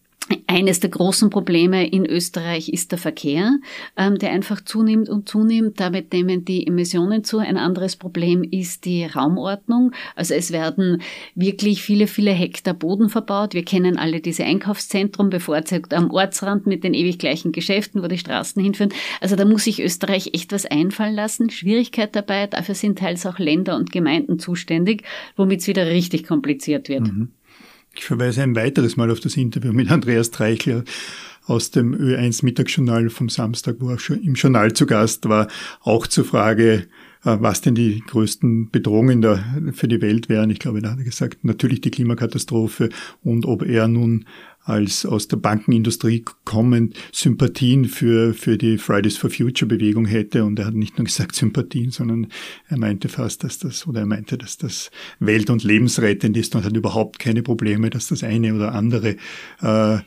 eines 0.47 0.79
der 0.79 0.89
großen 0.89 1.29
Probleme 1.29 1.87
in 1.87 2.05
Österreich 2.05 2.69
ist 2.69 2.91
der 2.91 2.99
Verkehr, 2.99 3.57
ähm, 3.97 4.17
der 4.17 4.31
einfach 4.31 4.63
zunimmt 4.63 5.09
und 5.09 5.27
zunimmt. 5.27 5.79
Damit 5.79 6.13
nehmen 6.13 6.45
die 6.45 6.65
Emissionen 6.65 7.23
zu. 7.23 7.39
Ein 7.39 7.57
anderes 7.57 7.95
Problem 7.95 8.43
ist 8.43 8.85
die 8.85 9.05
Raumordnung. 9.05 9.91
Also 10.15 10.33
es 10.33 10.51
werden 10.51 11.01
wirklich 11.35 11.81
viele, 11.81 12.07
viele 12.07 12.31
Hektar 12.31 12.73
Boden 12.73 13.09
verbaut. 13.09 13.53
Wir 13.53 13.65
kennen 13.65 13.97
alle 13.97 14.21
diese 14.21 14.45
Einkaufszentren, 14.45 15.29
bevorzugt 15.29 15.93
am 15.93 16.11
Ortsrand 16.11 16.67
mit 16.67 16.83
den 16.83 16.93
ewig 16.93 17.19
gleichen 17.19 17.51
Geschäften, 17.51 18.01
wo 18.01 18.07
die 18.07 18.17
Straßen 18.17 18.61
hinführen. 18.61 18.93
Also 19.21 19.35
da 19.35 19.45
muss 19.45 19.65
sich 19.65 19.81
Österreich 19.81 20.29
echt 20.33 20.51
was 20.53 20.65
einfallen 20.65 21.15
lassen. 21.15 21.49
Schwierigkeit 21.49 22.15
dabei, 22.15 22.47
dafür 22.47 22.75
sind 22.75 22.99
teils 22.99 23.25
auch 23.25 23.39
Länder 23.39 23.75
und 23.75 23.91
Gemeinden 23.91 24.39
zuständig, 24.39 25.03
womit 25.35 25.61
es 25.61 25.67
wieder 25.67 25.87
richtig 25.87 26.25
kompliziert 26.25 26.89
wird. 26.89 27.07
Mhm. 27.07 27.29
Ich 27.95 28.05
verweise 28.05 28.41
ein 28.41 28.55
weiteres 28.55 28.97
Mal 28.97 29.11
auf 29.11 29.19
das 29.19 29.37
Interview 29.37 29.71
mit 29.71 29.91
Andreas 29.91 30.31
Treichler 30.31 30.83
aus 31.45 31.69
dem 31.69 31.93
Ö1 31.93 32.43
Mittagsjournal 32.43 33.09
vom 33.09 33.29
Samstag, 33.29 33.75
wo 33.79 33.89
er 33.89 33.99
schon 33.99 34.23
im 34.23 34.33
Journal 34.33 34.73
zu 34.73 34.87
Gast 34.87 35.29
war, 35.29 35.47
auch 35.81 36.07
zur 36.07 36.25
Frage, 36.25 36.87
äh, 37.23 37.37
was 37.39 37.61
denn 37.61 37.75
die 37.75 38.01
größten 38.01 38.71
Bedrohungen 38.71 39.21
da 39.21 39.43
für 39.73 39.87
die 39.87 40.01
Welt 40.01 40.27
wären. 40.27 40.49
Ich 40.49 40.59
glaube, 40.59 40.81
da 40.81 40.91
hat 40.91 40.97
er 40.97 41.03
gesagt, 41.03 41.43
natürlich 41.43 41.81
die 41.81 41.91
Klimakatastrophe 41.91 42.89
und 43.21 43.45
ob 43.45 43.61
er 43.63 43.87
nun 43.87 44.25
als 44.63 45.05
aus 45.05 45.27
der 45.27 45.37
Bankenindustrie 45.37 46.23
kommend 46.45 46.95
Sympathien 47.11 47.85
für, 47.85 48.33
für 48.33 48.57
die 48.57 48.77
Fridays 48.77 49.17
for 49.17 49.29
Future 49.29 49.67
Bewegung 49.67 50.05
hätte. 50.05 50.45
Und 50.45 50.59
er 50.59 50.65
hat 50.65 50.73
nicht 50.73 50.97
nur 50.97 51.05
gesagt 51.05 51.35
Sympathien, 51.35 51.91
sondern 51.91 52.27
er 52.67 52.77
meinte 52.77 53.09
fast, 53.09 53.43
dass 53.43 53.59
das, 53.59 53.87
oder 53.87 54.01
er 54.01 54.05
meinte, 54.05 54.37
dass 54.37 54.57
das 54.57 54.91
welt- 55.19 55.49
und 55.49 55.63
lebensrettend 55.63 56.37
ist 56.37 56.55
und 56.55 56.63
hat 56.63 56.75
überhaupt 56.75 57.19
keine 57.19 57.43
Probleme, 57.43 57.89
dass 57.89 58.07
das 58.07 58.23
eine 58.23 58.55
oder 58.55 58.73
andere 58.73 59.17
äh, 59.61 59.99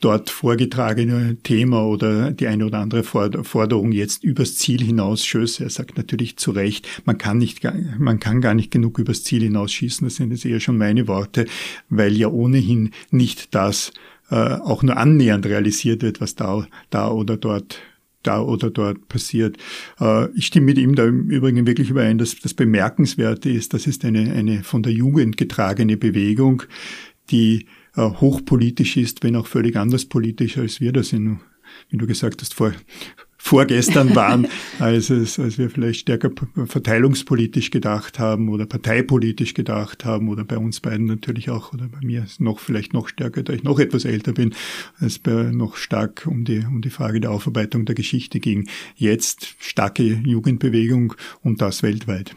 dort 0.00 0.30
vorgetragene 0.30 1.38
Thema 1.42 1.84
oder 1.84 2.30
die 2.30 2.46
eine 2.46 2.66
oder 2.66 2.78
andere 2.78 3.02
Forderung 3.02 3.92
jetzt 3.92 4.22
übers 4.22 4.56
Ziel 4.56 4.80
hinaus 4.80 5.24
schösse. 5.24 5.64
Er 5.64 5.70
sagt 5.70 5.96
natürlich 5.96 6.36
zu 6.36 6.52
Recht, 6.52 6.86
man 7.04 7.18
kann 7.18 7.38
nicht, 7.38 7.60
man 7.98 8.20
kann 8.20 8.40
gar 8.40 8.54
nicht 8.54 8.70
genug 8.70 8.98
übers 8.98 9.24
Ziel 9.24 9.42
hinausschießen. 9.42 10.06
Das 10.06 10.16
sind 10.16 10.30
jetzt 10.30 10.44
eher 10.44 10.60
schon 10.60 10.78
meine 10.78 11.08
Worte, 11.08 11.46
weil 11.88 12.16
ja 12.16 12.28
ohnehin 12.28 12.90
nicht 13.10 13.54
das 13.54 13.92
äh, 14.30 14.36
auch 14.36 14.82
nur 14.82 14.96
annähernd 14.96 15.46
realisiert 15.46 16.02
wird, 16.02 16.20
was 16.20 16.34
da, 16.34 16.66
da 16.90 17.10
oder 17.10 17.36
dort 17.36 17.80
da 18.22 18.40
oder 18.40 18.70
dort 18.70 19.08
passiert. 19.08 19.56
Äh, 20.00 20.28
ich 20.36 20.46
stimme 20.46 20.66
mit 20.66 20.78
ihm 20.78 20.94
da 20.94 21.06
im 21.06 21.30
Übrigen 21.30 21.66
wirklich 21.66 21.90
überein, 21.90 22.18
dass 22.18 22.38
das 22.38 22.54
Bemerkenswerte 22.54 23.50
ist, 23.50 23.74
das 23.74 23.86
ist 23.86 24.04
eine, 24.04 24.32
eine 24.32 24.62
von 24.62 24.82
der 24.82 24.92
Jugend 24.92 25.36
getragene 25.36 25.96
Bewegung, 25.96 26.62
die 27.30 27.66
hochpolitisch 28.02 28.96
ist, 28.96 29.22
wenn 29.22 29.36
auch 29.36 29.46
völlig 29.46 29.76
anders 29.76 30.04
politisch, 30.06 30.58
als 30.58 30.80
wir 30.80 30.92
das 30.92 31.12
in, 31.12 31.40
wie 31.90 31.96
du 31.96 32.06
gesagt 32.06 32.40
hast, 32.40 32.54
vor, 32.54 32.72
vorgestern 33.38 34.14
waren, 34.14 34.48
als, 34.78 35.10
es, 35.10 35.38
als 35.38 35.58
wir 35.58 35.70
vielleicht 35.70 36.00
stärker 36.00 36.30
verteilungspolitisch 36.66 37.70
gedacht 37.70 38.18
haben 38.18 38.48
oder 38.48 38.66
parteipolitisch 38.66 39.54
gedacht 39.54 40.04
haben 40.04 40.28
oder 40.28 40.44
bei 40.44 40.58
uns 40.58 40.80
beiden 40.80 41.06
natürlich 41.06 41.50
auch 41.50 41.72
oder 41.72 41.88
bei 41.88 42.04
mir 42.04 42.26
noch 42.38 42.58
vielleicht 42.58 42.92
noch 42.92 43.08
stärker, 43.08 43.42
da 43.42 43.52
ich 43.52 43.62
noch 43.62 43.78
etwas 43.78 44.04
älter 44.04 44.32
bin, 44.32 44.54
als 44.98 45.18
bei 45.18 45.50
noch 45.52 45.76
stark 45.76 46.26
um 46.26 46.44
die, 46.44 46.58
um 46.58 46.82
die 46.82 46.90
Frage 46.90 47.20
der 47.20 47.30
Aufarbeitung 47.30 47.84
der 47.84 47.94
Geschichte 47.94 48.40
ging. 48.40 48.68
Jetzt 48.96 49.54
starke 49.58 50.02
Jugendbewegung 50.02 51.14
und 51.42 51.62
das 51.62 51.82
weltweit. 51.82 52.34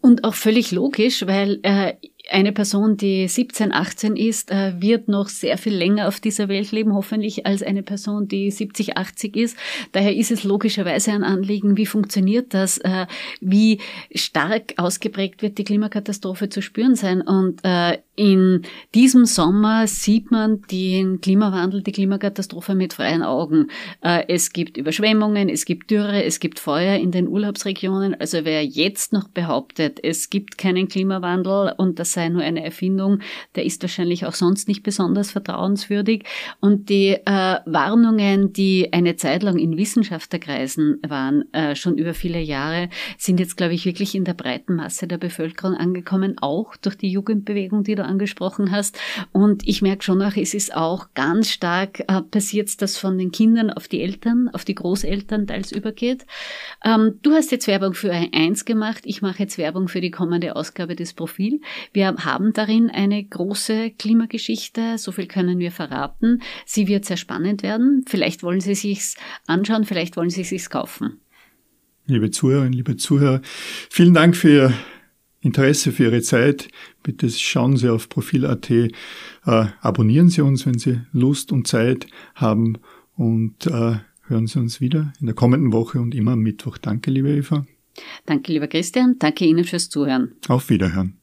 Und 0.00 0.22
auch 0.22 0.34
völlig 0.34 0.70
logisch, 0.70 1.26
weil 1.26 1.58
äh, 1.64 1.94
eine 2.28 2.52
Person, 2.52 2.96
die 2.96 3.26
17, 3.26 3.72
18 3.72 4.16
ist, 4.16 4.50
äh, 4.50 4.80
wird 4.80 5.08
noch 5.08 5.28
sehr 5.28 5.58
viel 5.58 5.74
länger 5.74 6.08
auf 6.08 6.20
dieser 6.20 6.48
Welt 6.48 6.70
leben, 6.72 6.94
hoffentlich, 6.94 7.46
als 7.46 7.62
eine 7.62 7.82
Person, 7.82 8.28
die 8.28 8.50
70, 8.50 8.96
80 8.96 9.36
ist. 9.36 9.56
Daher 9.92 10.14
ist 10.14 10.30
es 10.30 10.44
logischerweise 10.44 11.12
ein 11.12 11.24
Anliegen, 11.24 11.76
wie 11.76 11.86
funktioniert 11.86 12.54
das, 12.54 12.78
äh, 12.78 13.06
wie 13.40 13.80
stark 14.14 14.74
ausgeprägt 14.76 15.42
wird 15.42 15.58
die 15.58 15.64
Klimakatastrophe 15.64 16.48
zu 16.48 16.60
spüren 16.60 16.94
sein. 16.94 17.22
Und 17.22 17.60
äh, 17.64 17.98
in 18.18 18.62
diesem 18.94 19.24
Sommer 19.26 19.86
sieht 19.86 20.30
man 20.30 20.62
den 20.70 21.20
Klimawandel, 21.20 21.82
die 21.82 21.92
Klimakatastrophe 21.92 22.74
mit 22.74 22.92
freien 22.92 23.22
Augen. 23.22 23.68
Es 24.00 24.52
gibt 24.52 24.76
Überschwemmungen, 24.76 25.48
es 25.48 25.64
gibt 25.64 25.90
Dürre, 25.90 26.24
es 26.24 26.40
gibt 26.40 26.58
Feuer 26.58 26.96
in 26.96 27.12
den 27.12 27.28
Urlaubsregionen. 27.28 28.16
Also 28.20 28.44
wer 28.44 28.64
jetzt 28.64 29.12
noch 29.12 29.28
behauptet, 29.28 30.00
es 30.02 30.30
gibt 30.30 30.58
keinen 30.58 30.88
Klimawandel 30.88 31.74
und 31.76 31.98
das 32.00 32.12
sei 32.12 32.28
nur 32.28 32.42
eine 32.42 32.64
Erfindung, 32.64 33.20
der 33.54 33.64
ist 33.64 33.82
wahrscheinlich 33.82 34.26
auch 34.26 34.34
sonst 34.34 34.66
nicht 34.66 34.82
besonders 34.82 35.30
vertrauenswürdig. 35.30 36.24
Und 36.60 36.88
die 36.88 37.10
äh, 37.10 37.20
Warnungen, 37.66 38.52
die 38.52 38.92
eine 38.92 39.14
Zeit 39.14 39.44
lang 39.44 39.58
in 39.58 39.76
Wissenschaftlerkreisen 39.76 41.00
waren, 41.06 41.52
äh, 41.52 41.76
schon 41.76 41.96
über 41.96 42.14
viele 42.14 42.40
Jahre, 42.40 42.88
sind 43.16 43.38
jetzt, 43.38 43.56
glaube 43.56 43.74
ich, 43.74 43.84
wirklich 43.84 44.16
in 44.16 44.24
der 44.24 44.34
breiten 44.34 44.74
Masse 44.74 45.06
der 45.06 45.18
Bevölkerung 45.18 45.74
angekommen, 45.74 46.36
auch 46.40 46.76
durch 46.76 46.96
die 46.96 47.10
Jugendbewegung, 47.10 47.84
die 47.84 47.94
du 47.94 48.07
angesprochen 48.08 48.72
hast. 48.72 48.98
Und 49.32 49.66
ich 49.66 49.82
merke 49.82 50.02
schon 50.02 50.20
auch, 50.22 50.36
es 50.36 50.54
ist 50.54 50.74
auch 50.74 51.08
ganz 51.14 51.50
stark 51.50 52.00
äh, 52.00 52.22
passiert, 52.22 52.80
dass 52.82 52.96
von 52.96 53.18
den 53.18 53.30
Kindern 53.30 53.70
auf 53.70 53.88
die 53.88 54.02
Eltern, 54.02 54.48
auf 54.52 54.64
die 54.64 54.74
Großeltern 54.74 55.46
teils 55.46 55.72
übergeht. 55.72 56.26
Ähm, 56.84 57.18
du 57.22 57.32
hast 57.32 57.52
jetzt 57.52 57.66
Werbung 57.66 57.94
für 57.94 58.12
eins 58.12 58.64
gemacht, 58.64 59.02
ich 59.04 59.22
mache 59.22 59.40
jetzt 59.40 59.58
Werbung 59.58 59.88
für 59.88 60.00
die 60.00 60.10
kommende 60.10 60.56
Ausgabe 60.56 60.96
des 60.96 61.14
Profil. 61.14 61.60
Wir 61.92 62.08
haben 62.08 62.52
darin 62.52 62.90
eine 62.90 63.22
große 63.22 63.92
Klimageschichte, 63.92 64.98
so 64.98 65.12
viel 65.12 65.26
können 65.26 65.58
wir 65.58 65.70
verraten. 65.70 66.42
Sie 66.66 66.88
wird 66.88 67.04
sehr 67.04 67.16
spannend 67.16 67.62
werden. 67.62 68.04
Vielleicht 68.08 68.42
wollen 68.42 68.60
Sie 68.60 68.74
sich's 68.74 69.16
anschauen, 69.46 69.84
vielleicht 69.84 70.16
wollen 70.16 70.30
Sie 70.30 70.44
sich's 70.44 70.70
kaufen. 70.70 71.20
Liebe 72.06 72.30
Zuhörerinnen, 72.30 72.72
liebe 72.72 72.96
Zuhörer, 72.96 73.42
vielen 73.90 74.14
Dank 74.14 74.34
für 74.34 74.50
Ihr 74.50 74.72
Interesse, 75.40 75.92
für 75.92 76.04
Ihre 76.04 76.22
Zeit. 76.22 76.68
Bitte 77.02 77.30
schauen 77.30 77.76
Sie 77.76 77.88
auf 77.88 78.08
Profil.at, 78.08 78.70
äh, 78.70 78.90
abonnieren 79.80 80.28
Sie 80.28 80.40
uns, 80.42 80.66
wenn 80.66 80.78
Sie 80.78 81.00
Lust 81.12 81.52
und 81.52 81.66
Zeit 81.66 82.06
haben 82.34 82.78
und 83.16 83.66
äh, 83.66 83.96
hören 84.22 84.46
Sie 84.46 84.58
uns 84.58 84.80
wieder 84.80 85.12
in 85.20 85.26
der 85.26 85.34
kommenden 85.34 85.72
Woche 85.72 86.00
und 86.00 86.14
immer 86.14 86.32
am 86.32 86.40
Mittwoch. 86.40 86.78
Danke, 86.78 87.10
liebe 87.10 87.30
Eva. 87.30 87.66
Danke, 88.26 88.52
lieber 88.52 88.68
Christian. 88.68 89.16
Danke 89.18 89.44
Ihnen 89.44 89.64
fürs 89.64 89.88
Zuhören. 89.88 90.34
Auf 90.48 90.70
Wiederhören. 90.70 91.17